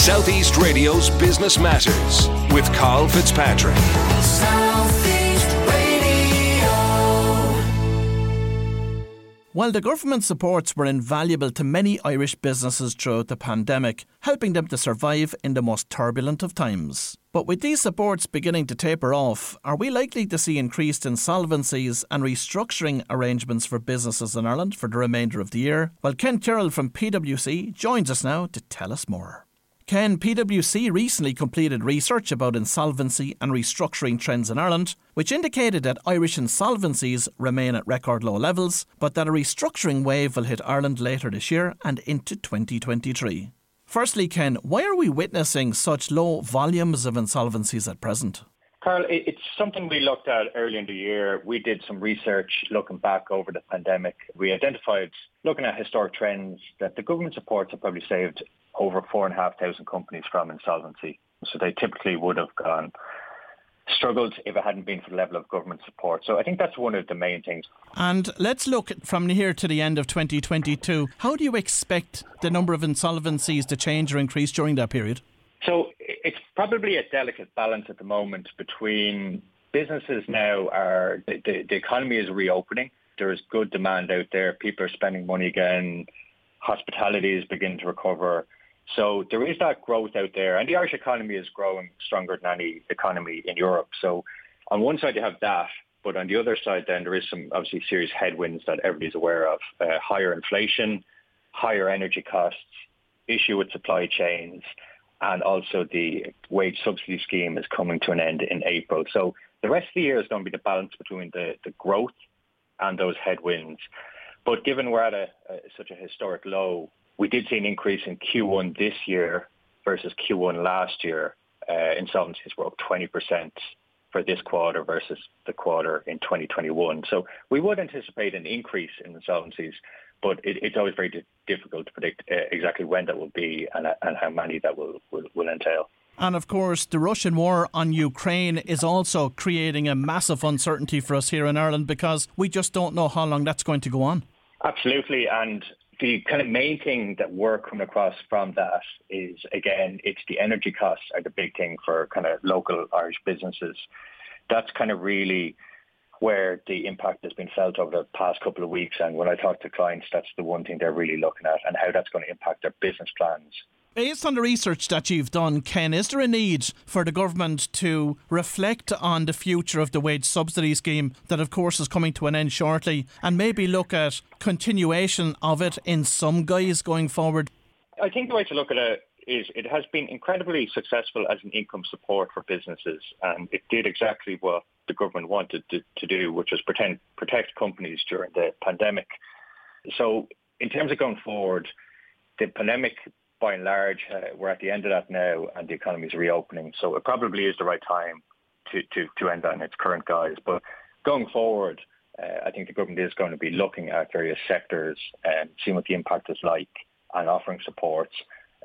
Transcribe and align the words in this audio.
Southeast 0.00 0.56
Radio's 0.56 1.10
Business 1.10 1.58
Matters 1.58 2.26
with 2.54 2.64
Carl 2.72 3.06
Fitzpatrick. 3.06 3.76
While 9.52 9.72
the 9.72 9.82
government 9.82 10.24
supports 10.24 10.74
were 10.74 10.86
invaluable 10.86 11.50
to 11.50 11.62
many 11.62 12.00
Irish 12.02 12.34
businesses 12.34 12.94
throughout 12.94 13.28
the 13.28 13.36
pandemic, 13.36 14.06
helping 14.20 14.54
them 14.54 14.68
to 14.68 14.78
survive 14.78 15.34
in 15.44 15.52
the 15.52 15.60
most 15.60 15.90
turbulent 15.90 16.42
of 16.42 16.54
times. 16.54 17.18
But 17.30 17.46
with 17.46 17.60
these 17.60 17.82
supports 17.82 18.24
beginning 18.24 18.68
to 18.68 18.74
taper 18.74 19.12
off, 19.12 19.58
are 19.64 19.76
we 19.76 19.90
likely 19.90 20.24
to 20.28 20.38
see 20.38 20.56
increased 20.56 21.02
insolvencies 21.02 22.04
and 22.10 22.22
restructuring 22.22 23.04
arrangements 23.10 23.66
for 23.66 23.78
businesses 23.78 24.34
in 24.34 24.46
Ireland 24.46 24.74
for 24.74 24.88
the 24.88 24.96
remainder 24.96 25.40
of 25.40 25.50
the 25.50 25.58
year? 25.58 25.92
Well, 26.00 26.14
Ken 26.14 26.38
Tyrrell 26.38 26.70
from 26.70 26.88
PwC 26.88 27.74
joins 27.74 28.10
us 28.10 28.24
now 28.24 28.46
to 28.46 28.62
tell 28.62 28.94
us 28.94 29.06
more. 29.06 29.46
Ken, 29.90 30.18
PwC 30.18 30.88
recently 30.92 31.34
completed 31.34 31.82
research 31.82 32.30
about 32.30 32.54
insolvency 32.54 33.36
and 33.40 33.50
restructuring 33.50 34.20
trends 34.20 34.48
in 34.48 34.56
Ireland, 34.56 34.94
which 35.14 35.32
indicated 35.32 35.82
that 35.82 35.98
Irish 36.06 36.36
insolvencies 36.36 37.26
remain 37.38 37.74
at 37.74 37.84
record 37.88 38.22
low 38.22 38.36
levels, 38.36 38.86
but 39.00 39.14
that 39.14 39.26
a 39.26 39.32
restructuring 39.32 40.04
wave 40.04 40.36
will 40.36 40.44
hit 40.44 40.60
Ireland 40.64 41.00
later 41.00 41.28
this 41.28 41.50
year 41.50 41.74
and 41.84 41.98
into 42.06 42.36
2023. 42.36 43.50
Firstly, 43.84 44.28
Ken, 44.28 44.58
why 44.62 44.84
are 44.84 44.94
we 44.94 45.08
witnessing 45.08 45.72
such 45.72 46.12
low 46.12 46.40
volumes 46.40 47.04
of 47.04 47.14
insolvencies 47.14 47.90
at 47.90 48.00
present? 48.00 48.44
Carl, 48.82 49.04
it's 49.10 49.40
something 49.58 49.88
we 49.88 50.00
looked 50.00 50.26
at 50.26 50.46
early 50.54 50.78
in 50.78 50.86
the 50.86 50.94
year. 50.94 51.42
We 51.44 51.58
did 51.58 51.84
some 51.86 52.00
research 52.00 52.50
looking 52.70 52.96
back 52.96 53.30
over 53.30 53.52
the 53.52 53.60
pandemic. 53.70 54.16
We 54.34 54.52
identified, 54.52 55.10
looking 55.44 55.66
at 55.66 55.76
historic 55.76 56.14
trends, 56.14 56.60
that 56.80 56.96
the 56.96 57.02
government 57.02 57.34
supports 57.34 57.72
have 57.72 57.82
probably 57.82 58.02
saved 58.08 58.42
over 58.74 59.02
4,500 59.12 59.86
companies 59.86 60.24
from 60.30 60.50
insolvency. 60.50 61.18
So 61.44 61.58
they 61.60 61.72
typically 61.72 62.16
would 62.16 62.38
have 62.38 62.54
gone 62.56 62.92
struggled 63.96 64.34
if 64.46 64.56
it 64.56 64.64
hadn't 64.64 64.86
been 64.86 65.00
for 65.00 65.10
the 65.10 65.16
level 65.16 65.36
of 65.36 65.48
government 65.48 65.80
support. 65.84 66.24
So 66.24 66.38
I 66.38 66.42
think 66.42 66.58
that's 66.58 66.78
one 66.78 66.94
of 66.94 67.06
the 67.06 67.14
main 67.14 67.42
things. 67.42 67.66
And 67.96 68.30
let's 68.38 68.66
look 68.66 68.92
from 69.04 69.28
here 69.28 69.52
to 69.52 69.68
the 69.68 69.82
end 69.82 69.98
of 69.98 70.06
2022. 70.06 71.08
How 71.18 71.36
do 71.36 71.44
you 71.44 71.56
expect 71.56 72.24
the 72.40 72.50
number 72.50 72.72
of 72.72 72.80
insolvencies 72.82 73.66
to 73.66 73.76
change 73.76 74.14
or 74.14 74.18
increase 74.18 74.52
during 74.52 74.76
that 74.76 74.90
period? 74.90 75.20
So 75.66 75.90
probably 76.54 76.96
a 76.96 77.08
delicate 77.10 77.54
balance 77.54 77.86
at 77.88 77.98
the 77.98 78.04
moment 78.04 78.48
between 78.56 79.42
businesses 79.72 80.24
now 80.28 80.68
are 80.68 81.22
the, 81.26 81.64
the, 81.68 81.74
economy 81.74 82.16
is 82.16 82.28
reopening. 82.30 82.90
There 83.18 83.32
is 83.32 83.40
good 83.50 83.70
demand 83.70 84.10
out 84.10 84.26
there. 84.32 84.54
People 84.54 84.86
are 84.86 84.88
spending 84.88 85.26
money 85.26 85.46
again. 85.46 86.06
Hospitality 86.58 87.34
is 87.34 87.44
beginning 87.44 87.78
to 87.78 87.86
recover. 87.86 88.46
So 88.96 89.24
there 89.30 89.46
is 89.46 89.56
that 89.60 89.82
growth 89.82 90.16
out 90.16 90.30
there, 90.34 90.58
and 90.58 90.68
the 90.68 90.76
Irish 90.76 90.94
economy 90.94 91.36
is 91.36 91.48
growing 91.54 91.90
stronger 92.04 92.38
than 92.42 92.52
any 92.52 92.82
economy 92.90 93.42
in 93.44 93.56
Europe. 93.56 93.88
So 94.00 94.24
on 94.70 94.80
one 94.80 94.98
side 94.98 95.14
you 95.14 95.22
have 95.22 95.38
that, 95.42 95.68
but 96.02 96.16
on 96.16 96.26
the 96.26 96.36
other 96.36 96.56
side 96.64 96.84
then 96.88 97.04
there 97.04 97.14
is 97.14 97.28
some 97.30 97.50
obviously 97.52 97.82
serious 97.88 98.10
headwinds 98.18 98.64
that 98.66 98.80
everybody's 98.82 99.14
aware 99.14 99.46
of. 99.52 99.60
Uh, 99.80 99.98
higher 100.02 100.32
inflation, 100.32 101.04
higher 101.52 101.88
energy 101.88 102.22
costs, 102.22 102.58
issue 103.28 103.56
with 103.56 103.70
supply 103.70 104.06
chains, 104.06 104.62
and 105.20 105.42
also 105.42 105.86
the 105.92 106.26
wage 106.48 106.78
subsidy 106.84 107.20
scheme 107.22 107.58
is 107.58 107.66
coming 107.74 108.00
to 108.00 108.12
an 108.12 108.20
end 108.20 108.42
in 108.42 108.62
April. 108.64 109.04
So 109.12 109.34
the 109.62 109.68
rest 109.68 109.88
of 109.88 109.94
the 109.94 110.02
year 110.02 110.20
is 110.20 110.28
going 110.28 110.44
to 110.44 110.50
be 110.50 110.56
the 110.56 110.62
balance 110.62 110.92
between 110.96 111.30
the, 111.32 111.54
the 111.64 111.72
growth 111.78 112.14
and 112.80 112.98
those 112.98 113.16
headwinds. 113.22 113.80
But 114.44 114.64
given 114.64 114.90
we're 114.90 115.02
at 115.02 115.14
a, 115.14 115.28
a, 115.48 115.56
such 115.76 115.90
a 115.90 115.94
historic 115.94 116.42
low, 116.46 116.90
we 117.18 117.28
did 117.28 117.46
see 117.48 117.58
an 117.58 117.66
increase 117.66 118.00
in 118.06 118.16
Q1 118.16 118.78
this 118.78 118.94
year 119.06 119.48
versus 119.84 120.12
Q1 120.28 120.64
last 120.64 121.04
year. 121.04 121.36
Uh, 121.68 121.72
insolvencies 121.72 122.56
were 122.56 122.66
up 122.66 122.76
20% 122.78 123.50
for 124.10 124.22
this 124.22 124.40
quarter 124.42 124.82
versus 124.82 125.18
the 125.46 125.52
quarter 125.52 126.02
in 126.06 126.18
2021. 126.20 127.02
So 127.10 127.26
we 127.50 127.60
would 127.60 127.78
anticipate 127.78 128.34
an 128.34 128.46
increase 128.46 128.90
in 129.04 129.14
insolvencies, 129.14 129.74
but 130.22 130.40
it, 130.44 130.58
it's 130.62 130.76
always 130.76 130.94
very 130.94 131.24
difficult 131.52 131.86
to 131.88 131.92
predict 131.96 132.18
uh, 132.30 132.34
exactly 132.56 132.84
when 132.92 133.04
that 133.06 133.16
will 133.20 133.34
be 133.44 133.50
and, 133.74 133.86
uh, 133.86 133.94
and 134.06 134.16
how 134.22 134.30
many 134.40 134.56
that 134.64 134.74
will, 134.78 134.96
will, 135.10 135.26
will 135.36 135.48
entail. 135.48 135.84
And 136.18 136.36
of 136.36 136.46
course, 136.46 136.82
the 136.84 136.98
Russian 136.98 137.34
war 137.34 137.68
on 137.72 137.86
Ukraine 138.10 138.58
is 138.74 138.82
also 138.84 139.30
creating 139.30 139.88
a 139.88 139.94
massive 139.94 140.44
uncertainty 140.44 141.00
for 141.00 141.14
us 141.20 141.30
here 141.30 141.46
in 141.46 141.56
Ireland 141.56 141.86
because 141.86 142.28
we 142.36 142.46
just 142.48 142.70
don't 142.78 142.94
know 142.94 143.08
how 143.08 143.24
long 143.24 143.42
that's 143.44 143.62
going 143.62 143.80
to 143.86 143.90
go 143.90 144.02
on. 144.02 144.24
Absolutely. 144.62 145.22
And 145.28 145.64
the 146.00 146.20
kind 146.28 146.42
of 146.42 146.48
main 146.48 146.78
thing 146.86 147.16
that 147.18 147.32
we're 147.32 147.58
coming 147.58 147.86
across 147.88 148.14
from 148.28 148.52
that 148.56 148.82
is, 149.08 149.36
again, 149.52 149.98
it's 150.04 150.20
the 150.28 150.38
energy 150.40 150.72
costs 150.72 151.06
are 151.14 151.22
the 151.22 151.30
big 151.30 151.56
thing 151.56 151.76
for 151.84 152.08
kind 152.12 152.26
of 152.26 152.38
local 152.42 152.86
Irish 152.92 153.16
businesses. 153.24 153.76
That's 154.50 154.70
kind 154.72 154.90
of 154.90 155.00
really 155.00 155.56
where 156.20 156.62
the 156.66 156.86
impact 156.86 157.24
has 157.24 157.32
been 157.32 157.50
felt 157.54 157.78
over 157.78 157.90
the 157.90 158.06
past 158.16 158.40
couple 158.40 158.64
of 158.64 158.70
weeks. 158.70 158.96
And 159.00 159.16
when 159.16 159.28
I 159.28 159.34
talk 159.34 159.60
to 159.60 159.70
clients, 159.70 160.06
that's 160.12 160.28
the 160.36 160.44
one 160.44 160.64
thing 160.64 160.78
they're 160.78 160.92
really 160.92 161.16
looking 161.16 161.46
at 161.46 161.60
and 161.66 161.76
how 161.76 161.90
that's 161.92 162.08
going 162.10 162.24
to 162.24 162.30
impact 162.30 162.62
their 162.62 162.74
business 162.80 163.10
plans 163.18 163.52
Based 163.92 164.24
on 164.24 164.34
the 164.34 164.40
research 164.40 164.86
that 164.86 165.10
you've 165.10 165.32
done, 165.32 165.62
Ken, 165.62 165.92
is 165.92 166.06
there 166.06 166.20
a 166.20 166.28
need 166.28 166.72
for 166.86 167.04
the 167.04 167.10
government 167.10 167.72
to 167.72 168.16
reflect 168.28 168.92
on 168.92 169.26
the 169.26 169.32
future 169.32 169.80
of 169.80 169.90
the 169.90 169.98
wage 169.98 170.24
subsidy 170.24 170.76
scheme 170.76 171.12
that, 171.26 171.40
of 171.40 171.50
course, 171.50 171.80
is 171.80 171.88
coming 171.88 172.12
to 172.12 172.28
an 172.28 172.36
end 172.36 172.52
shortly 172.52 173.08
and 173.20 173.36
maybe 173.36 173.66
look 173.66 173.92
at 173.92 174.20
continuation 174.38 175.34
of 175.42 175.60
it 175.60 175.76
in 175.84 176.04
some 176.04 176.44
guise 176.44 176.82
going 176.82 177.08
forward? 177.08 177.50
I 178.00 178.10
think 178.10 178.28
the 178.28 178.36
way 178.36 178.44
to 178.44 178.54
look 178.54 178.70
at 178.70 178.76
it 178.76 179.09
is 179.30 179.46
it 179.54 179.66
has 179.70 179.84
been 179.92 180.08
incredibly 180.08 180.68
successful 180.74 181.26
as 181.30 181.38
an 181.44 181.50
income 181.50 181.82
support 181.88 182.30
for 182.34 182.42
businesses 182.48 183.02
and 183.22 183.48
it 183.52 183.62
did 183.70 183.86
exactly 183.86 184.36
what 184.40 184.64
the 184.88 184.94
government 184.94 185.28
wanted 185.28 185.62
to, 185.70 185.80
to 185.98 186.06
do, 186.06 186.32
which 186.32 186.50
was 186.50 186.60
pretend, 186.62 186.98
protect 187.16 187.54
companies 187.54 188.00
during 188.08 188.30
the 188.34 188.50
pandemic. 188.62 189.06
So 189.96 190.28
in 190.58 190.68
terms 190.68 190.90
of 190.90 190.98
going 190.98 191.20
forward, 191.24 191.68
the 192.38 192.48
pandemic 192.48 192.94
by 193.40 193.54
and 193.54 193.64
large, 193.64 194.00
uh, 194.12 194.36
we're 194.36 194.50
at 194.50 194.60
the 194.60 194.70
end 194.70 194.84
of 194.84 194.90
that 194.90 195.10
now 195.10 195.46
and 195.56 195.68
the 195.68 195.74
economy 195.74 196.08
is 196.08 196.14
reopening. 196.14 196.72
So 196.80 196.96
it 196.96 197.04
probably 197.04 197.44
is 197.44 197.54
the 197.58 197.64
right 197.64 197.82
time 197.86 198.22
to, 198.72 198.82
to, 198.94 199.06
to 199.18 199.30
end 199.30 199.42
that 199.42 199.54
in 199.54 199.62
its 199.62 199.74
current 199.78 200.04
guise. 200.06 200.36
But 200.44 200.62
going 201.04 201.26
forward, 201.32 201.80
uh, 202.20 202.46
I 202.46 202.50
think 202.50 202.66
the 202.66 202.74
government 202.74 203.00
is 203.00 203.14
going 203.14 203.30
to 203.30 203.36
be 203.36 203.50
looking 203.50 203.90
at 203.90 204.12
various 204.12 204.38
sectors 204.48 204.98
and 205.24 205.50
seeing 205.64 205.76
what 205.76 205.84
the 205.84 205.94
impact 205.94 206.30
is 206.30 206.38
like 206.42 206.68
and 207.14 207.28
offering 207.28 207.60
supports. 207.64 208.14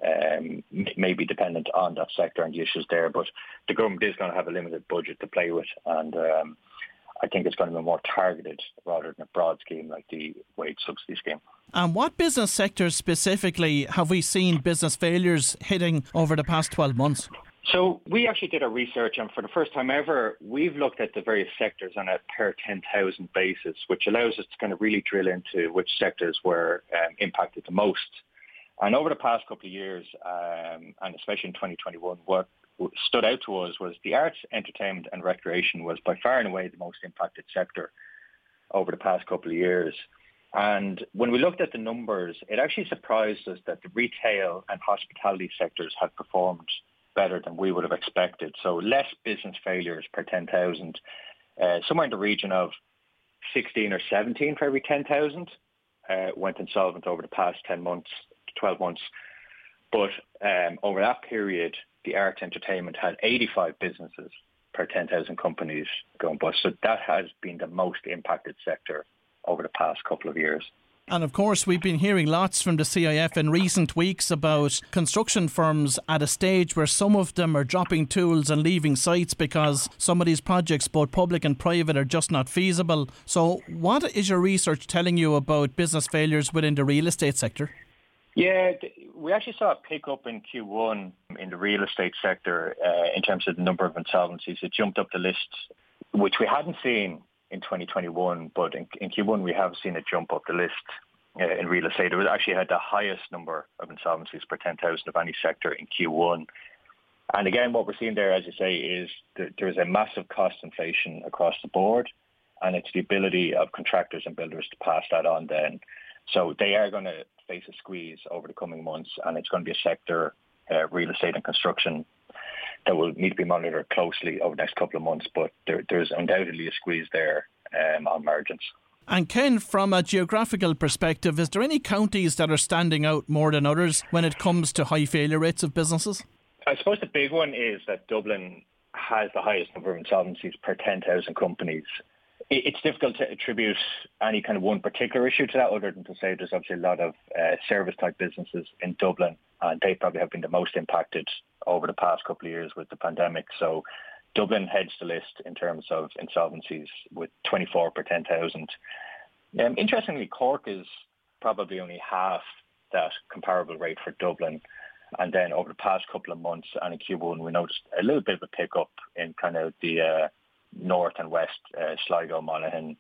Um, 0.04 0.64
may 0.98 1.14
be 1.14 1.26
dependent 1.26 1.70
on 1.74 1.96
that 1.96 2.10
sector 2.18 2.44
and 2.44 2.54
the 2.54 2.60
issues 2.60 2.86
there, 2.90 3.10
but 3.10 3.28
the 3.68 3.74
government 3.74 4.04
is 4.04 4.16
going 4.18 4.30
to 4.30 4.36
have 4.36 4.48
a 4.48 4.52
limited 4.52 4.86
budget 4.90 5.20
to 5.22 5.28
play 5.28 5.52
with, 5.52 5.68
and 5.86 6.14
um, 6.16 6.58
I 7.24 7.28
think 7.28 7.46
it's 7.46 7.56
going 7.56 7.70
to 7.72 7.76
be 7.76 7.82
more 7.82 8.02
targeted 8.14 8.60
rather 8.86 9.14
than 9.14 9.24
a 9.24 9.34
broad 9.34 9.60
scheme 9.62 9.88
like 9.88 10.06
the 10.10 10.36
wage 10.58 10.78
subsidy 10.86 11.16
scheme. 11.16 11.40
And 11.74 11.96
what 11.96 12.18
business 12.18 12.52
sectors 12.52 12.96
specifically 12.96 13.86
have 13.86 14.10
we 14.10 14.22
seen 14.22 14.60
business 14.60 14.96
failures 14.96 15.56
hitting 15.62 16.04
over 16.14 16.36
the 16.36 16.44
past 16.44 16.72
12 16.72 16.96
months? 16.96 17.30
So 17.72 18.02
we 18.08 18.28
actually 18.28 18.50
did 18.50 18.62
our 18.62 18.70
research 18.70 19.16
and 19.18 19.32
for 19.32 19.42
the 19.42 19.48
first 19.48 19.74
time 19.74 19.90
ever, 19.90 20.38
we've 20.40 20.76
looked 20.76 21.00
at 21.00 21.14
the 21.16 21.22
various 21.22 21.50
sectors 21.58 21.94
on 21.98 22.08
a 22.08 22.20
per 22.38 22.54
10,000 22.66 23.30
basis, 23.34 23.76
which 23.88 24.04
allows 24.08 24.38
us 24.38 24.46
to 24.52 24.58
kind 24.60 24.72
of 24.72 24.82
really 24.82 25.04
drill 25.10 25.28
into 25.28 25.74
which 25.74 25.90
sectors 25.98 26.40
were 26.44 26.84
um, 26.94 27.16
impacted 27.18 27.64
the 27.66 27.72
most. 27.72 28.00
And 28.82 28.96
over 28.96 29.10
the 29.10 29.16
past 29.16 29.48
couple 29.48 29.68
of 29.68 29.74
years, 29.74 30.06
um, 30.26 30.94
and 31.02 31.16
especially 31.16 31.50
in 31.50 31.54
2021, 31.54 32.18
what 32.26 32.48
stood 33.08 33.24
out 33.24 33.40
to 33.46 33.60
us 33.60 33.80
was 33.80 33.96
the 34.04 34.16
arts, 34.16 34.38
entertainment 34.52 35.08
and 35.14 35.24
recreation 35.24 35.84
was 35.84 35.98
by 36.06 36.18
far 36.22 36.40
and 36.40 36.48
away 36.48 36.68
the 36.68 36.78
most 36.78 36.98
impacted 37.04 37.46
sector 37.54 37.92
over 38.72 38.92
the 38.92 38.98
past 38.98 39.26
couple 39.28 39.52
of 39.52 39.58
years. 39.58 39.96
And 40.54 41.06
when 41.14 41.32
we 41.32 41.40
looked 41.40 41.62
at 41.62 41.72
the 41.72 41.78
numbers, 41.78 42.36
it 42.48 42.60
actually 42.60 42.88
surprised 42.88 43.48
us 43.48 43.60
that 43.66 43.82
the 43.82 43.90
retail 43.94 44.64
and 44.70 44.80
hospitality 44.82 45.50
sectors 45.58 45.94
had 46.00 46.16
performed 46.16 46.68
better 47.16 47.42
than 47.44 47.58
we 47.58 47.72
would 47.72 47.84
have 47.84 47.94
expected. 47.94 48.54
So 48.62 48.76
less 48.76 49.08
business 49.24 49.56
failures 49.64 50.06
per 50.14 50.24
10,000, 50.24 51.00
uh, 51.62 51.80
somewhere 51.88 52.06
in 52.06 52.12
the 52.12 52.18
region 52.18 52.52
of 52.52 52.72
16 53.54 53.94
or 53.94 54.02
17 54.10 54.56
for 54.58 54.66
every 54.66 54.82
10,000 54.82 55.50
uh, 56.10 56.28
went 56.36 56.60
insolvent 56.60 57.08
over 57.08 57.22
the 57.22 57.28
past 57.28 57.58
10 57.68 57.82
months, 57.82 58.10
12 58.60 58.80
months. 58.80 59.02
But 59.92 60.10
um, 60.42 60.78
over 60.84 61.02
that 61.02 61.22
period, 61.24 61.76
the 62.04 62.16
arts 62.16 62.42
entertainment 62.42 62.98
had 63.00 63.16
85 63.24 63.80
businesses 63.80 64.32
per 64.74 64.86
10,000 64.86 65.38
companies 65.38 65.88
going 66.20 66.38
bust. 66.38 66.58
So 66.62 66.72
that 66.84 67.00
has 67.06 67.26
been 67.42 67.58
the 67.58 67.68
most 67.68 68.00
impacted 68.06 68.56
sector 68.66 69.06
over 69.48 69.64
the 69.64 69.70
past 69.70 70.04
couple 70.04 70.30
of 70.30 70.38
years. 70.38 70.64
And 71.08 71.24
of 71.24 71.34
course, 71.34 71.68
we've 71.68 71.82
been 71.82 72.00
hearing 72.00 72.26
lots 72.26 72.64
from 72.64 72.78
the 72.78 72.84
CIF 72.84 73.38
in 73.38 73.52
recent 73.52 73.96
weeks 73.96 74.32
about 74.32 74.82
construction 74.90 75.48
firms 75.48 76.00
at 76.10 76.24
a 76.24 76.28
stage 76.28 76.76
where 76.76 76.88
some 76.88 77.16
of 77.16 77.36
them 77.36 77.56
are 77.56 77.64
dropping 77.64 78.08
tools 78.08 78.50
and 78.50 78.64
leaving 78.64 78.96
sites 78.96 79.36
because 79.36 79.88
some 80.00 80.20
of 80.20 80.26
these 80.26 80.42
projects, 80.42 80.88
both 80.88 81.12
public 81.12 81.46
and 81.46 81.60
private, 81.60 81.96
are 81.96 82.06
just 82.06 82.32
not 82.32 82.50
feasible. 82.50 83.08
So, 83.28 83.62
what 83.68 84.16
is 84.16 84.30
your 84.30 84.40
research 84.40 84.88
telling 84.88 85.16
you 85.16 85.36
about 85.36 85.76
business 85.76 86.08
failures 86.08 86.52
within 86.52 86.74
the 86.74 86.84
real 86.84 87.06
estate 87.06 87.38
sector? 87.38 87.70
Yeah, 88.36 88.74
we 89.16 89.32
actually 89.32 89.56
saw 89.58 89.72
a 89.72 89.76
pickup 89.76 90.28
in 90.28 90.42
Q1 90.42 91.14
in 91.40 91.50
the 91.50 91.56
real 91.56 91.84
estate 91.84 92.14
sector 92.22 92.76
uh, 92.86 93.16
in 93.16 93.22
terms 93.22 93.48
of 93.48 93.56
the 93.56 93.62
number 93.62 93.86
of 93.86 93.96
insolvencies. 93.96 94.62
It 94.62 94.74
jumped 94.74 95.00
up 95.00 95.08
the 95.14 95.20
list, 95.20 95.48
which 96.14 96.36
we 96.38 96.46
hadn't 96.46 96.76
seen 96.84 97.22
in 97.52 97.62
2021, 97.62 98.52
but 98.54 98.76
in, 98.76 98.88
in 99.00 99.10
Q1 99.10 99.42
we 99.42 99.54
have 99.54 99.72
seen 99.82 99.96
it 99.96 100.04
jump 100.12 100.34
up 100.34 100.42
the 100.48 100.54
list 100.54 100.74
uh, 101.40 101.48
in 101.58 101.68
real 101.68 101.86
estate. 101.86 102.12
It 102.12 102.18
was 102.18 102.28
actually 102.30 102.56
had 102.56 102.68
the 102.68 102.78
highest 102.78 103.24
number 103.32 103.68
of 103.80 103.88
insolvencies 103.88 104.46
per 104.50 104.58
10,000 104.58 105.00
of 105.08 105.16
any 105.16 105.34
sector 105.42 105.72
in 105.72 105.88
Q1. 105.88 106.46
And 107.34 107.48
again, 107.48 107.72
what 107.72 107.88
we're 107.88 107.96
seeing 107.98 108.16
there, 108.16 108.34
as 108.34 108.46
you 108.46 108.52
say, 108.60 108.76
is 108.76 109.10
that 109.38 109.54
there's 109.58 109.78
a 109.78 109.86
massive 109.86 110.28
cost 110.28 110.56
inflation 110.62 111.22
across 111.26 111.56
the 111.62 111.70
board, 111.70 112.10
and 112.62 112.76
it's 112.76 112.90
the 112.94 113.00
ability 113.00 113.56
of 113.56 113.72
contractors 113.72 114.24
and 114.26 114.36
builders 114.36 114.68
to 114.72 114.78
pass 114.84 115.04
that 115.12 115.26
on 115.26 115.48
then. 115.48 115.80
So 116.34 116.54
they 116.60 116.76
are 116.76 116.92
going 116.92 117.06
to 117.06 117.24
face 117.48 117.64
a 117.70 117.74
squeeze 117.78 118.20
over 118.32 118.48
the 118.48 118.54
coming 118.54 118.84
months, 118.84 119.10
and 119.26 119.38
it's 119.38 119.50
going 119.50 119.64
to 119.64 119.66
be 119.66 119.78
a 119.78 119.90
sector, 119.90 120.34
uh, 120.72 120.88
real 120.90 121.12
estate 121.12 121.36
and 121.36 121.44
construction, 121.44 122.06
that 122.86 122.96
will 122.96 123.12
need 123.14 123.30
to 123.30 123.36
be 123.36 123.44
monitored 123.44 123.90
closely 123.90 124.40
over 124.42 124.56
the 124.56 124.62
next 124.62 124.76
couple 124.76 124.98
of 124.98 125.04
months. 125.04 125.26
But 125.34 125.52
there, 125.68 125.84
there's 125.90 126.12
undoubtedly 126.16 126.68
a 126.68 126.72
squeeze 126.72 127.08
there 127.12 127.48
um, 127.74 128.08
on 128.08 128.24
margins. 128.24 128.62
And 129.08 129.30
Ken, 129.30 129.60
from 129.60 129.94
a 129.94 130.02
geographical 130.02 130.74
perspective, 130.74 131.40
is 131.40 131.50
there 131.50 131.62
any 131.62 131.80
counties 131.80 132.36
that 132.36 132.50
are 132.50 132.58
standing 132.58 133.06
out 133.06 133.30
more 133.30 133.52
than 133.52 133.66
others 133.66 134.04
when 134.10 134.26
it 134.26 134.40
comes 134.40 134.74
to 134.74 134.86
high 134.86 135.06
failure 135.06 135.40
rates 135.40 135.62
of 135.62 135.74
businesses? 135.74 136.24
I 136.66 136.76
suppose 136.76 136.98
the 137.00 137.06
big 137.06 137.32
one 137.32 137.54
is 137.54 137.82
that 137.88 138.08
Dublin 138.08 138.64
has 138.94 139.30
the 139.36 139.42
highest 139.42 139.72
number 139.76 139.96
of 139.96 140.04
insolvencies 140.04 140.54
per 140.64 140.74
10,000 140.74 141.36
companies 141.36 141.84
it's 142.50 142.82
difficult 142.82 143.18
to 143.18 143.30
attribute 143.30 143.78
any 144.22 144.42
kind 144.42 144.56
of 144.56 144.62
one 144.62 144.80
particular 144.80 145.28
issue 145.28 145.48
to 145.48 145.58
that 145.58 145.72
other 145.72 145.92
than 145.92 146.04
to 146.04 146.14
say 146.22 146.36
there's 146.36 146.52
obviously 146.54 146.76
a 146.76 146.80
lot 146.80 147.00
of 147.00 147.14
uh, 147.38 147.56
service 147.68 147.96
type 148.00 148.18
businesses 148.18 148.68
in 148.82 148.96
Dublin 149.00 149.36
and 149.62 149.82
they 149.82 149.96
probably 149.96 150.20
have 150.20 150.30
been 150.30 150.42
the 150.42 150.50
most 150.50 150.76
impacted 150.76 151.28
over 151.66 151.88
the 151.88 151.94
past 151.94 152.24
couple 152.26 152.48
of 152.48 152.52
years 152.52 152.72
with 152.76 152.90
the 152.90 152.96
pandemic. 152.96 153.46
So 153.60 153.84
Dublin 154.36 154.68
heads 154.68 154.92
the 155.00 155.06
list 155.06 155.42
in 155.46 155.56
terms 155.56 155.86
of 155.90 156.10
insolvencies 156.22 156.88
with 157.14 157.30
24 157.50 157.92
per 157.92 158.04
10,000. 158.04 158.70
Um, 159.60 159.76
interestingly, 159.78 160.28
Cork 160.28 160.64
is 160.68 160.86
probably 161.42 161.80
only 161.80 162.00
half 162.08 162.42
that 162.92 163.12
comparable 163.32 163.78
rate 163.78 163.98
for 164.04 164.12
Dublin. 164.20 164.62
And 165.18 165.32
then 165.32 165.54
over 165.54 165.70
the 165.70 165.76
past 165.76 166.06
couple 166.12 166.34
of 166.34 166.40
months 166.40 166.68
and 166.82 166.94
in 166.94 167.00
Q1, 167.00 167.40
we 167.40 167.52
noticed 167.52 167.82
a 167.98 168.04
little 168.04 168.22
bit 168.22 168.36
of 168.36 168.44
a 168.44 168.56
pickup 168.56 168.92
in 169.16 169.34
kind 169.40 169.56
of 169.56 169.74
the 169.82 170.02
uh, 170.02 170.28
north 170.80 171.14
and 171.18 171.32
west, 171.32 171.60
uh, 171.80 171.96
Sligo, 172.08 172.42
Monaghan 172.42 172.98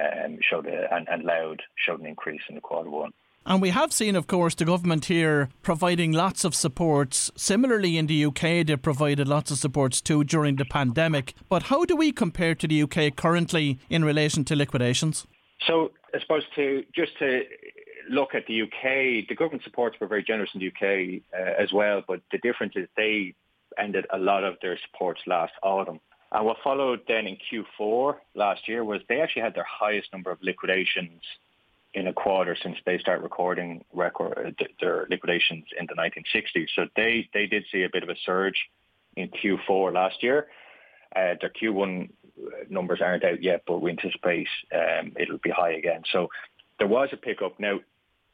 um, 0.00 0.38
showed 0.40 0.66
a, 0.66 0.94
and, 0.94 1.08
and 1.08 1.24
Louth 1.24 1.58
showed 1.76 2.00
an 2.00 2.06
increase 2.06 2.42
in 2.48 2.54
the 2.54 2.60
quarter 2.60 2.90
one. 2.90 3.12
And 3.48 3.62
we 3.62 3.70
have 3.70 3.92
seen, 3.92 4.16
of 4.16 4.26
course, 4.26 4.56
the 4.56 4.64
government 4.64 5.04
here 5.04 5.50
providing 5.62 6.10
lots 6.10 6.44
of 6.44 6.52
supports. 6.52 7.30
Similarly, 7.36 7.96
in 7.96 8.08
the 8.08 8.24
UK, 8.24 8.66
they 8.66 8.76
provided 8.76 9.28
lots 9.28 9.52
of 9.52 9.58
supports 9.58 10.00
too 10.00 10.24
during 10.24 10.56
the 10.56 10.64
pandemic. 10.64 11.32
But 11.48 11.64
how 11.64 11.84
do 11.84 11.94
we 11.94 12.10
compare 12.10 12.56
to 12.56 12.66
the 12.66 12.82
UK 12.82 13.14
currently 13.14 13.78
in 13.88 14.04
relation 14.04 14.44
to 14.46 14.56
liquidations? 14.56 15.28
So, 15.64 15.92
I 16.12 16.18
suppose 16.18 16.42
to 16.56 16.82
just 16.92 17.16
to 17.20 17.42
look 18.10 18.34
at 18.34 18.46
the 18.46 18.62
UK, 18.62 19.28
the 19.28 19.36
government 19.36 19.62
supports 19.62 19.96
were 20.00 20.08
very 20.08 20.24
generous 20.24 20.50
in 20.52 20.60
the 20.60 20.66
UK 20.68 21.22
uh, 21.32 21.62
as 21.62 21.72
well. 21.72 22.02
But 22.06 22.22
the 22.32 22.38
difference 22.38 22.72
is 22.74 22.88
they 22.96 23.34
ended 23.78 24.06
a 24.12 24.18
lot 24.18 24.42
of 24.42 24.56
their 24.60 24.76
supports 24.90 25.20
last 25.26 25.52
autumn. 25.62 26.00
And 26.36 26.44
what 26.44 26.58
followed 26.62 27.00
then 27.08 27.26
in 27.26 27.38
Q4 27.50 28.16
last 28.34 28.68
year 28.68 28.84
was 28.84 29.00
they 29.08 29.22
actually 29.22 29.40
had 29.40 29.54
their 29.54 29.66
highest 29.66 30.12
number 30.12 30.30
of 30.30 30.38
liquidations 30.42 31.22
in 31.94 32.08
a 32.08 32.12
quarter 32.12 32.54
since 32.62 32.76
they 32.84 32.98
started 32.98 33.22
recording 33.22 33.82
record 33.94 34.62
their 34.78 35.06
liquidations 35.08 35.64
in 35.80 35.86
the 35.86 35.94
1960s. 35.94 36.66
So 36.76 36.88
they, 36.94 37.26
they 37.32 37.46
did 37.46 37.64
see 37.72 37.84
a 37.84 37.88
bit 37.90 38.02
of 38.02 38.10
a 38.10 38.16
surge 38.26 38.68
in 39.16 39.30
Q4 39.30 39.94
last 39.94 40.22
year. 40.22 40.48
Uh, 41.14 41.36
their 41.40 41.50
Q1 41.58 42.10
numbers 42.68 43.00
aren't 43.02 43.24
out 43.24 43.42
yet, 43.42 43.62
but 43.66 43.80
we 43.80 43.90
anticipate 43.90 44.48
um, 44.74 45.14
it'll 45.18 45.38
be 45.38 45.48
high 45.48 45.72
again. 45.72 46.02
So 46.12 46.28
there 46.78 46.86
was 46.86 47.08
a 47.12 47.16
pickup. 47.16 47.58
Now, 47.58 47.80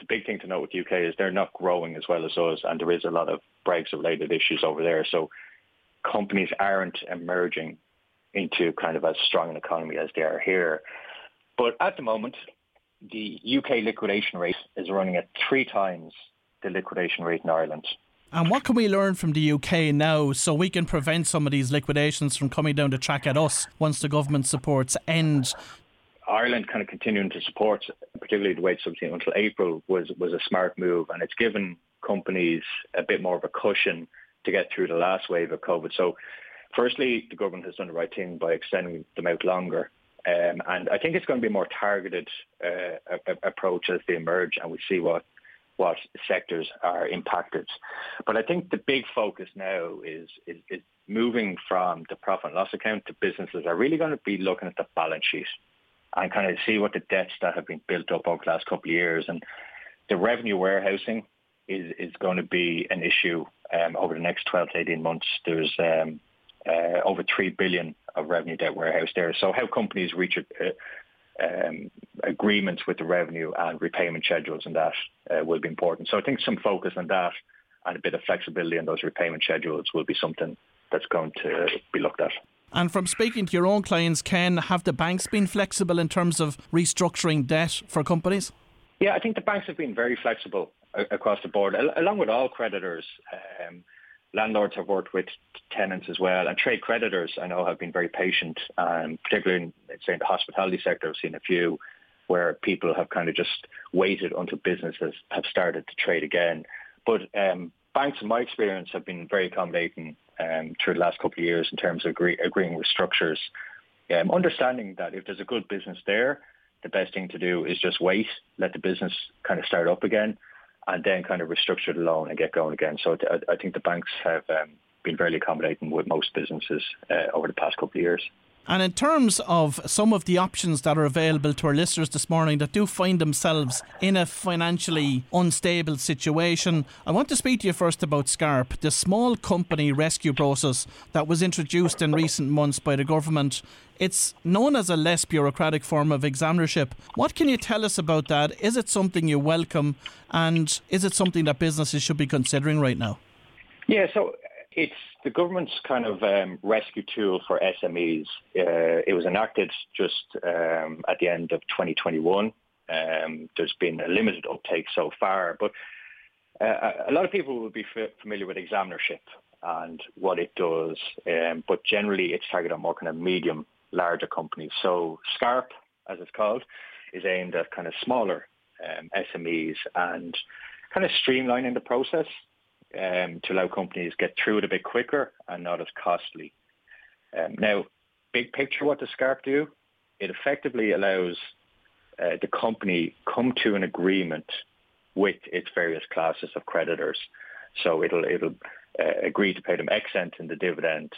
the 0.01 0.07
big 0.09 0.27
thing 0.27 0.41
to 0.41 0.49
note 0.49 0.63
with 0.63 0.87
UK 0.87 1.03
is 1.03 1.15
they're 1.17 1.31
not 1.31 1.53
growing 1.53 1.95
as 1.95 2.03
well 2.09 2.25
as 2.25 2.37
us, 2.37 2.63
and 2.65 2.81
there 2.81 2.91
is 2.91 3.05
a 3.05 3.11
lot 3.11 3.29
of 3.29 3.39
Brexit-related 3.65 4.33
issues 4.33 4.65
over 4.65 4.83
there. 4.83 5.07
So 5.09 5.31
companies 6.03 6.49
aren't 6.59 6.99
emerging 7.09 7.79
into 8.35 8.73
kind 8.73 8.97
of 8.97 9.05
as 9.05 9.17
strong 9.27 9.51
an 9.51 9.57
economy 9.57 9.97
as 9.99 10.09
they 10.17 10.23
are 10.23 10.41
here. 10.41 10.83
But 11.59 11.77
at 11.81 11.97
the 11.97 12.03
moment, 12.03 12.35
the 13.11 13.41
UK 13.59 13.85
liquidation 13.85 14.39
rate 14.39 14.57
is 14.77 14.91
running 14.91 15.17
at 15.17 15.29
three 15.49 15.65
times 15.65 16.13
the 16.63 16.71
liquidation 16.71 17.25
rate 17.25 17.43
in 17.45 17.51
Ireland. 17.51 17.87
And 18.33 18.49
what 18.49 18.65
can 18.65 18.75
we 18.75 18.89
learn 18.89 19.15
from 19.15 19.33
the 19.33 19.53
UK 19.53 19.95
now 19.95 20.33
so 20.33 20.55
we 20.55 20.71
can 20.71 20.87
prevent 20.87 21.27
some 21.27 21.47
of 21.47 21.51
these 21.51 21.71
liquidations 21.71 22.37
from 22.37 22.49
coming 22.49 22.75
down 22.75 22.91
the 22.91 22.99
track 22.99 23.27
at 23.27 23.37
us 23.37 23.67
once 23.79 23.99
the 23.99 24.09
government 24.09 24.47
supports 24.47 24.97
end? 25.07 25.53
Ireland 26.27 26.69
kind 26.69 26.81
of 26.81 26.89
continuing 26.89 27.29
to 27.31 27.41
support, 27.43 27.85
particularly 28.15 28.55
the 28.55 28.63
wage 28.63 28.79
subsidy 28.83 29.13
until 29.13 29.35
April, 29.37 29.83
was, 29.87 30.11
was 30.19 30.33
a 30.33 30.39
smart 30.49 30.79
move 30.79 31.11
and 31.11 31.23
it's 31.23 31.35
given 31.35 31.77
companies 32.07 32.63
a 32.95 33.03
bit 33.03 33.21
more 33.21 33.37
of 33.37 33.45
a 33.45 33.49
cushion 33.49 34.09
to 34.45 34.51
get 34.51 34.69
through 34.75 34.87
the 34.89 34.95
last 34.95 35.29
wave 35.29 35.53
of 35.53 35.61
COVID. 35.61 35.93
So 35.95 36.17
firstly, 36.75 37.27
the 37.31 37.37
government 37.37 37.67
has 37.67 37.77
done 37.77 37.89
the 37.89 37.93
right 37.93 38.15
thing 38.15 38.39
by 38.39 38.53
extending 38.53 39.05
them 39.17 39.27
out 39.27 39.45
longer. 39.45 39.91
Um, 40.27 40.63
and 40.69 40.89
I 40.89 40.99
think 40.99 41.17
it's 41.17 41.27
going 41.27 41.41
to 41.41 41.43
be 41.43 41.49
a 41.49 41.53
more 41.53 41.69
targeted 41.81 42.29
uh, 42.65 42.99
a, 43.11 43.33
a 43.33 43.49
approach 43.49 43.91
as 43.91 44.01
they 44.07 44.15
emerge 44.15 44.59
and 44.61 44.71
we 44.71 44.79
see 44.89 45.01
what 45.01 45.25
what 45.77 45.97
sectors 46.29 46.69
are 46.83 47.09
impacted. 47.09 47.67
But 48.27 48.37
I 48.37 48.43
think 48.43 48.71
the 48.71 48.77
big 48.87 49.05
focus 49.15 49.49
now 49.57 50.01
is, 50.05 50.29
is, 50.47 50.59
is 50.71 50.81
moving 51.09 51.57
from 51.69 52.05
the 52.09 52.17
profit 52.17 52.47
and 52.47 52.55
loss 52.55 52.69
account 52.73 53.07
to 53.07 53.15
businesses 53.21 53.65
are 53.67 53.75
really 53.75 53.97
going 53.97 54.11
to 54.11 54.21
be 54.25 54.39
looking 54.39 54.69
at 54.69 54.77
the 54.77 54.87
balance 54.95 55.25
sheet 55.29 55.47
and 56.15 56.33
kind 56.33 56.51
of 56.51 56.59
see 56.67 56.79
what 56.79 56.93
the 56.93 57.03
debts 57.11 57.33
that 57.41 57.55
have 57.55 57.67
been 57.67 57.81
built 57.89 58.13
up 58.13 58.27
over 58.27 58.43
the 58.45 58.51
last 58.51 58.67
couple 58.67 58.91
of 58.91 58.95
years. 58.95 59.25
And 59.29 59.43
the 60.09 60.17
revenue 60.17 60.57
warehousing 60.57 61.25
is, 61.69 61.93
is 61.99 62.13
going 62.19 62.37
to 62.37 62.43
be 62.43 62.87
an 62.91 63.03
issue 63.03 63.45
um, 63.73 63.97
over 63.97 64.15
the 64.15 64.21
next 64.21 64.45
12 64.51 64.69
to 64.71 64.79
18 64.79 65.03
months. 65.03 65.27
There's 65.47 65.73
um, 65.79 66.21
uh, 66.69 67.01
over 67.05 67.25
3 67.25 67.51
billion 67.51 67.95
of 68.15 68.29
revenue 68.29 68.57
debt 68.57 68.77
warehouse 68.77 69.09
there. 69.15 69.35
So 69.39 69.53
how 69.53 69.67
companies 69.67 70.13
reach 70.13 70.37
a, 70.37 70.73
um, 71.43 71.91
agreements 72.23 72.83
with 72.87 72.99
the 72.99 73.05
revenue 73.05 73.53
and 73.59 73.81
repayment 73.81 74.25
schedules 74.25 74.63
and 74.67 74.77
that 74.77 74.93
uh, 75.31 75.45
will 75.45 75.61
be 75.61 75.69
important. 75.69 76.09
So 76.09 76.19
I 76.19 76.21
think 76.21 76.41
some 76.41 76.57
focus 76.57 76.93
on 76.97 77.07
that 77.09 77.33
and 77.87 77.97
a 77.97 78.01
bit 78.01 78.15
of 78.15 78.21
flexibility 78.25 78.77
in 78.77 78.85
those 78.85 79.03
repayment 79.03 79.43
schedules 79.43 79.87
will 79.93 80.05
be 80.05 80.15
something 80.21 80.57
that's 80.91 81.07
going 81.07 81.33
to 81.43 81.67
be 81.93 82.01
looked 82.01 82.21
at. 82.21 82.31
And 82.73 82.91
from 82.91 83.07
speaking 83.07 83.47
to 83.47 83.53
your 83.53 83.67
own 83.67 83.83
clients, 83.83 84.23
Ken, 84.23 84.57
have 84.57 84.85
the 84.85 84.93
banks 84.93 85.27
been 85.27 85.47
flexible 85.47 85.99
in 85.99 86.09
terms 86.09 86.41
of 86.41 86.57
restructuring 86.73 87.47
debt 87.47 87.83
for 87.87 88.03
companies? 88.03 88.53
Yeah, 89.01 89.15
I 89.15 89.19
think 89.19 89.35
the 89.35 89.43
banks 89.43 89.67
have 89.67 89.77
been 89.77 89.95
very 89.95 90.17
flexible 90.23 90.71
across 91.11 91.39
the 91.43 91.49
board, 91.49 91.75
along 91.75 92.19
with 92.19 92.29
all 92.29 92.49
creditors. 92.49 93.05
Um, 93.67 93.83
landlords 94.35 94.75
have 94.77 94.89
worked 94.89 95.13
with 95.13 95.27
tenants 95.71 96.07
as 96.09 96.19
well, 96.19 96.49
and 96.49 96.57
trade 96.57 96.81
creditors 96.81 97.33
I 97.41 97.47
know 97.47 97.65
have 97.65 97.79
been 97.79 97.93
very 97.93 98.09
patient, 98.09 98.59
um, 98.79 99.19
particularly 99.25 99.65
in 99.65 99.73
say 100.07 100.15
in 100.15 100.19
the 100.19 100.25
hospitality 100.25 100.81
sector. 100.83 101.09
I've 101.09 101.17
seen 101.21 101.35
a 101.35 101.41
few 101.41 101.79
where 102.29 102.55
people 102.63 102.95
have 102.95 103.11
kind 103.11 103.29
of 103.29 103.35
just 103.35 103.67
waited 103.93 104.33
until 104.33 104.59
businesses 104.59 105.15
have 105.31 105.45
started 105.51 105.87
to 105.87 105.95
trade 105.97 106.23
again. 106.23 106.65
But 107.05 107.23
um, 107.39 107.73
banks, 107.95 108.19
in 108.23 108.29
my 108.29 108.41
experience, 108.41 108.89
have 108.93 109.05
been 109.05 109.29
very 109.29 109.49
accommodating 109.49 110.17
um, 110.41 110.75
through 110.83 110.95
the 110.95 111.01
last 111.01 111.19
couple 111.19 111.43
of 111.43 111.45
years 111.45 111.69
in 111.71 111.77
terms 111.77 112.05
of 112.05 112.11
agree, 112.11 112.39
agreeing 112.43 112.75
with 112.75 112.87
structures, 112.87 113.39
um, 114.17 114.31
understanding 114.31 114.95
that 114.99 115.15
if 115.15 115.27
there's 115.27 115.41
a 115.41 115.45
good 115.45 115.69
business 115.69 115.99
there, 116.07 116.41
the 116.83 116.89
best 116.89 117.13
thing 117.13 117.29
to 117.29 117.39
do 117.39 117.65
is 117.65 117.79
just 117.79 118.01
wait, 118.01 118.27
let 118.59 118.73
the 118.73 118.79
business 118.79 119.13
kind 119.43 119.61
of 119.61 119.67
start 119.67 119.89
up 119.89 120.03
again 120.03 120.39
and 120.87 121.05
then 121.05 121.23
kind 121.23 121.43
of 121.43 121.49
restructure 121.49 121.95
the 121.95 122.01
loan 122.01 122.29
and 122.29 122.39
get 122.39 122.53
going 122.53 122.73
again. 122.73 122.97
So 123.03 123.17
I, 123.31 123.53
I 123.53 123.57
think 123.57 123.75
the 123.75 123.81
banks 123.81 124.11
have 124.25 124.43
um, 124.51 124.71
been 125.05 125.17
fairly 125.17 125.37
accommodating 125.37 125.91
with 125.91 126.07
most 126.07 126.35
businesses 126.35 126.83
uh, 127.11 127.27
over 127.35 127.47
the 127.47 127.55
past 127.55 127.77
couple 127.77 127.99
of 127.99 128.03
years. 128.03 128.23
And 128.69 128.81
in 128.81 128.93
terms 128.93 129.41
of 129.41 129.81
some 129.87 130.13
of 130.13 130.25
the 130.25 130.39
options 130.39 130.83
that 130.83 130.97
are 130.97 131.05
available 131.05 131.53
to 131.53 131.67
our 131.67 131.75
listeners 131.75 132.09
this 132.11 132.31
morning 132.31 132.59
that 132.59 132.71
do 132.71 132.87
find 132.87 133.21
themselves 133.21 133.83
in 134.01 134.17
a 134.17 134.25
financially 134.25 135.25
unstable 135.33 135.97
situation, 135.97 136.85
I 137.05 137.11
want 137.11 137.29
to 137.31 137.37
speak 137.37 137.61
to 137.61 137.67
you 137.67 137.73
first 137.73 138.05
about 138.05 138.27
SCARP, 138.27 138.79
the 138.79 138.93
small 138.93 139.35
company 139.35 139.91
rescue 139.91 140.33
process 140.33 140.87
that 141.11 141.27
was 141.27 141.43
introduced 141.43 142.01
in 142.01 142.13
recent 142.13 142.51
months 142.51 142.79
by 142.79 142.95
the 142.95 143.05
government. 143.05 143.63
It's 143.99 144.33
known 144.45 144.77
as 144.77 144.89
a 144.89 144.97
less 144.97 145.25
bureaucratic 145.25 145.83
form 145.83 146.13
of 146.13 146.23
examinership. 146.23 146.93
What 147.17 147.35
can 147.35 147.49
you 147.49 147.57
tell 147.57 147.85
us 147.85 147.99
about 147.99 148.29
that? 148.29 148.53
Is 148.61 148.77
it 148.77 148.89
something 148.89 149.27
you 149.27 149.41
welcome? 149.41 149.97
And 150.31 150.81
is 150.89 151.05
it 151.05 151.15
something 151.15 151.47
that 151.47 151.59
businesses 151.59 152.03
should 152.03 152.17
be 152.17 152.29
considering 152.29 152.79
right 152.79 152.97
now? 152.97 153.19
Yeah, 153.89 154.07
so 154.15 154.35
it's 154.77 154.93
the 155.25 155.31
government's 155.31 155.73
kind 155.87 156.07
of 156.07 156.23
um, 156.23 156.59
rescue 156.63 157.03
tool 157.15 157.41
for 157.47 157.61
SMEs. 157.61 158.27
Uh, 158.57 159.03
it 159.07 159.15
was 159.15 159.25
enacted 159.25 159.71
just 159.97 160.27
um, 160.45 161.03
at 161.09 161.19
the 161.21 161.29
end 161.29 161.53
of 161.53 161.61
2021. 161.63 162.53
Um, 162.89 163.49
there's 163.57 163.75
been 163.79 164.01
a 164.01 164.09
limited 164.09 164.45
uptake 164.51 164.87
so 164.95 165.11
far, 165.19 165.57
but 165.61 165.73
Uh, 166.61 166.93
a 167.09 167.13
lot 167.13 167.25
of 167.25 167.33
people 167.33 167.59
will 167.61 167.71
be 167.71 167.85
f- 167.97 168.11
familiar 168.21 168.47
with 168.47 168.57
examinership 168.57 169.25
and 169.63 170.01
what 170.15 170.39
it 170.39 170.53
does, 170.55 170.97
um, 171.27 171.65
but 171.67 171.83
generally 171.85 172.27
it's 172.35 172.45
targeted 172.51 172.73
on 172.73 172.81
more 172.81 172.95
kind 172.95 173.09
of 173.09 173.17
medium, 173.17 173.65
larger 173.91 174.29
companies. 174.29 174.71
So 174.83 175.19
SCARP, 175.35 175.69
as 176.07 176.19
it's 176.21 176.31
called, 176.37 176.63
is 177.13 177.25
aimed 177.25 177.55
at 177.57 177.71
kind 177.71 177.89
of 177.89 177.95
smaller 178.05 178.47
um, 178.87 179.09
SMEs 179.27 179.77
and 179.95 180.37
kind 180.93 181.05
of 181.05 181.11
streamlining 181.23 181.75
the 181.75 181.81
process 181.81 182.27
um, 182.99 183.41
to 183.45 183.53
allow 183.53 183.69
companies 183.69 184.13
get 184.19 184.35
through 184.43 184.59
it 184.59 184.65
a 184.65 184.69
bit 184.69 184.85
quicker 184.85 185.33
and 185.49 185.65
not 185.65 185.81
as 185.81 185.87
costly. 186.03 186.53
Um, 187.39 187.57
now, 187.59 187.85
big 188.33 188.53
picture, 188.53 188.85
what 188.85 189.01
does 189.01 189.09
SCARP 189.19 189.43
do? 189.45 189.69
It 190.21 190.31
effectively 190.31 190.93
allows 190.93 191.37
uh, 192.23 192.37
the 192.41 192.49
company 192.49 193.17
come 193.33 193.55
to 193.63 193.75
an 193.75 193.83
agreement 193.83 194.51
with 195.15 195.37
its 195.47 195.69
various 195.75 196.03
classes 196.13 196.51
of 196.57 196.67
creditors. 196.67 197.19
So 197.83 198.03
it'll 198.03 198.25
it'll 198.25 198.55
uh, 198.99 199.21
agree 199.23 199.55
to 199.55 199.63
pay 199.63 199.77
them 199.77 199.89
X 199.91 200.13
cent 200.13 200.35
in 200.39 200.47
the 200.47 200.57
dividend 200.57 201.13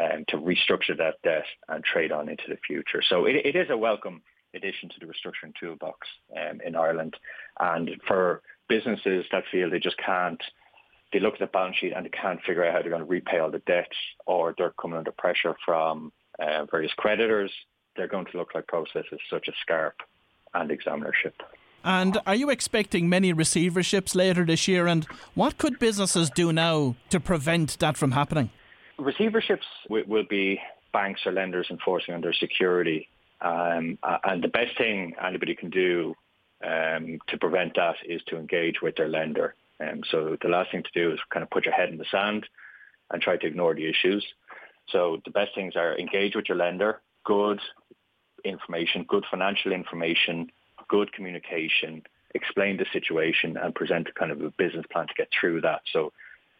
um, 0.00 0.24
to 0.28 0.36
restructure 0.36 0.96
that 0.96 1.16
debt 1.22 1.44
and 1.68 1.84
trade 1.84 2.12
on 2.12 2.28
into 2.28 2.44
the 2.48 2.58
future. 2.66 3.02
So 3.06 3.26
it, 3.26 3.36
it 3.36 3.56
is 3.56 3.68
a 3.70 3.76
welcome 3.76 4.22
addition 4.54 4.88
to 4.88 4.94
the 5.00 5.06
restructuring 5.06 5.54
toolbox 5.58 6.08
um, 6.36 6.60
in 6.64 6.74
Ireland. 6.74 7.16
And 7.58 7.90
for 8.06 8.42
businesses 8.68 9.26
that 9.32 9.44
feel 9.50 9.70
they 9.70 9.78
just 9.78 9.98
can't, 9.98 10.42
they 11.12 11.20
look 11.20 11.34
at 11.34 11.40
the 11.40 11.46
balance 11.46 11.76
sheet 11.76 11.92
and 11.94 12.06
they 12.06 12.10
can't 12.10 12.40
figure 12.42 12.64
out 12.64 12.72
how 12.72 12.80
they're 12.80 12.90
going 12.90 13.02
to 13.02 13.08
repay 13.08 13.38
all 13.38 13.50
the 13.50 13.58
debt 13.60 13.90
or 14.26 14.54
they're 14.56 14.74
coming 14.80 14.98
under 14.98 15.12
pressure 15.12 15.56
from 15.64 16.12
uh, 16.38 16.64
various 16.70 16.92
creditors, 16.96 17.52
they're 17.96 18.08
going 18.08 18.26
to 18.26 18.36
look 18.38 18.54
like 18.54 18.66
processes 18.66 19.20
such 19.28 19.48
as 19.48 19.54
SCARP 19.68 19.92
and 20.54 20.70
examinership. 20.70 21.32
And 21.82 22.18
are 22.26 22.34
you 22.34 22.50
expecting 22.50 23.08
many 23.08 23.32
receiverships 23.32 24.14
later 24.14 24.44
this 24.44 24.68
year? 24.68 24.86
And 24.86 25.04
what 25.34 25.58
could 25.58 25.78
businesses 25.78 26.30
do 26.30 26.52
now 26.52 26.94
to 27.08 27.18
prevent 27.18 27.78
that 27.78 27.96
from 27.96 28.12
happening? 28.12 28.50
Receiverships 28.98 29.64
will 29.88 30.24
be 30.28 30.60
banks 30.92 31.22
or 31.24 31.32
lenders 31.32 31.68
enforcing 31.70 32.14
under 32.14 32.32
security. 32.34 33.08
Um, 33.40 33.98
and 34.24 34.42
the 34.44 34.48
best 34.48 34.76
thing 34.76 35.14
anybody 35.22 35.54
can 35.54 35.70
do 35.70 36.14
um, 36.62 37.18
to 37.28 37.38
prevent 37.38 37.76
that 37.76 37.96
is 38.06 38.20
to 38.28 38.36
engage 38.36 38.82
with 38.82 38.96
their 38.96 39.08
lender. 39.08 39.54
Um, 39.80 40.02
so 40.10 40.36
the 40.40 40.48
last 40.48 40.70
thing 40.70 40.82
to 40.82 40.90
do 40.94 41.12
is 41.12 41.18
kind 41.32 41.42
of 41.42 41.50
put 41.50 41.64
your 41.64 41.74
head 41.74 41.88
in 41.88 41.98
the 41.98 42.04
sand 42.10 42.46
and 43.10 43.22
try 43.22 43.36
to 43.36 43.46
ignore 43.46 43.74
the 43.74 43.88
issues. 43.88 44.24
So 44.88 45.20
the 45.24 45.30
best 45.30 45.54
things 45.54 45.74
are 45.76 45.98
engage 45.98 46.34
with 46.34 46.48
your 46.48 46.58
lender, 46.58 47.00
good 47.24 47.60
information, 48.44 49.04
good 49.08 49.24
financial 49.30 49.72
information, 49.72 50.50
good 50.88 51.12
communication, 51.12 52.02
explain 52.34 52.76
the 52.76 52.86
situation 52.92 53.56
and 53.56 53.74
present 53.74 54.08
a 54.08 54.12
kind 54.12 54.32
of 54.32 54.40
a 54.40 54.50
business 54.50 54.86
plan 54.92 55.06
to 55.06 55.14
get 55.16 55.28
through 55.38 55.60
that. 55.62 55.82
So 55.92 56.12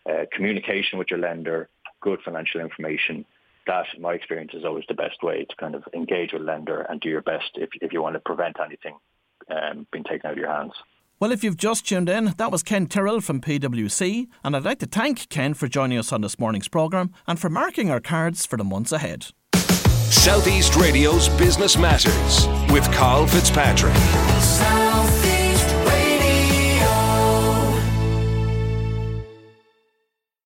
uh, 0.09 0.25
communication 0.33 0.99
with 0.99 1.11
your 1.11 1.21
lender, 1.21 1.69
good 2.01 2.21
financial 2.25 2.61
information, 2.61 3.25
that, 3.67 3.87
in 3.95 4.03
my 4.03 4.15
experience, 4.15 4.53
is 4.55 4.65
always 4.65 4.85
the 4.89 4.95
best 4.95 5.23
way 5.23 5.45
to 5.45 5.57
kind 5.57 5.75
of 5.75 5.85
engage 5.95 6.33
with 6.33 6.43
lender 6.43 6.81
and 6.83 7.01
do 7.01 7.09
your 7.09 7.23
best 7.23 7.51
if, 7.55 7.69
if 7.81 7.93
you 7.93 8.03
want 8.03 8.15
to 8.15 8.21
prevent 8.21 8.57
anything 8.59 8.97
um, 9.51 9.87
being 9.93 10.05
taken 10.05 10.27
out 10.27 10.33
of 10.33 10.39
your 10.39 10.51
hands. 10.51 10.73
Well, 11.21 11.33
if 11.33 11.45
you've 11.45 11.59
just 11.59 11.87
tuned 11.87 12.09
in, 12.09 12.33
that 12.39 12.51
was 12.51 12.63
Ken 12.63 12.87
Tyrrell 12.87 13.21
from 13.21 13.43
PwC, 13.43 14.27
and 14.43 14.57
I'd 14.57 14.65
like 14.65 14.79
to 14.79 14.87
thank 14.87 15.29
Ken 15.29 15.53
for 15.53 15.69
joining 15.69 15.99
us 15.99 16.15
on 16.15 16.23
this 16.23 16.39
morning's 16.39 16.67
programme 16.67 17.13
and 17.27 17.39
for 17.39 17.51
marking 17.51 17.91
our 17.91 18.01
cards 18.01 18.47
for 18.47 18.57
the 18.57 18.65
months 18.65 18.91
ahead. 18.91 19.27
Southeast 19.53 20.77
Radio's 20.77 21.29
Business 21.29 21.77
Matters 21.77 22.47
with 22.73 22.91
Carl 22.93 23.27
Fitzpatrick. 23.27 23.95
Southeast. 24.41 25.30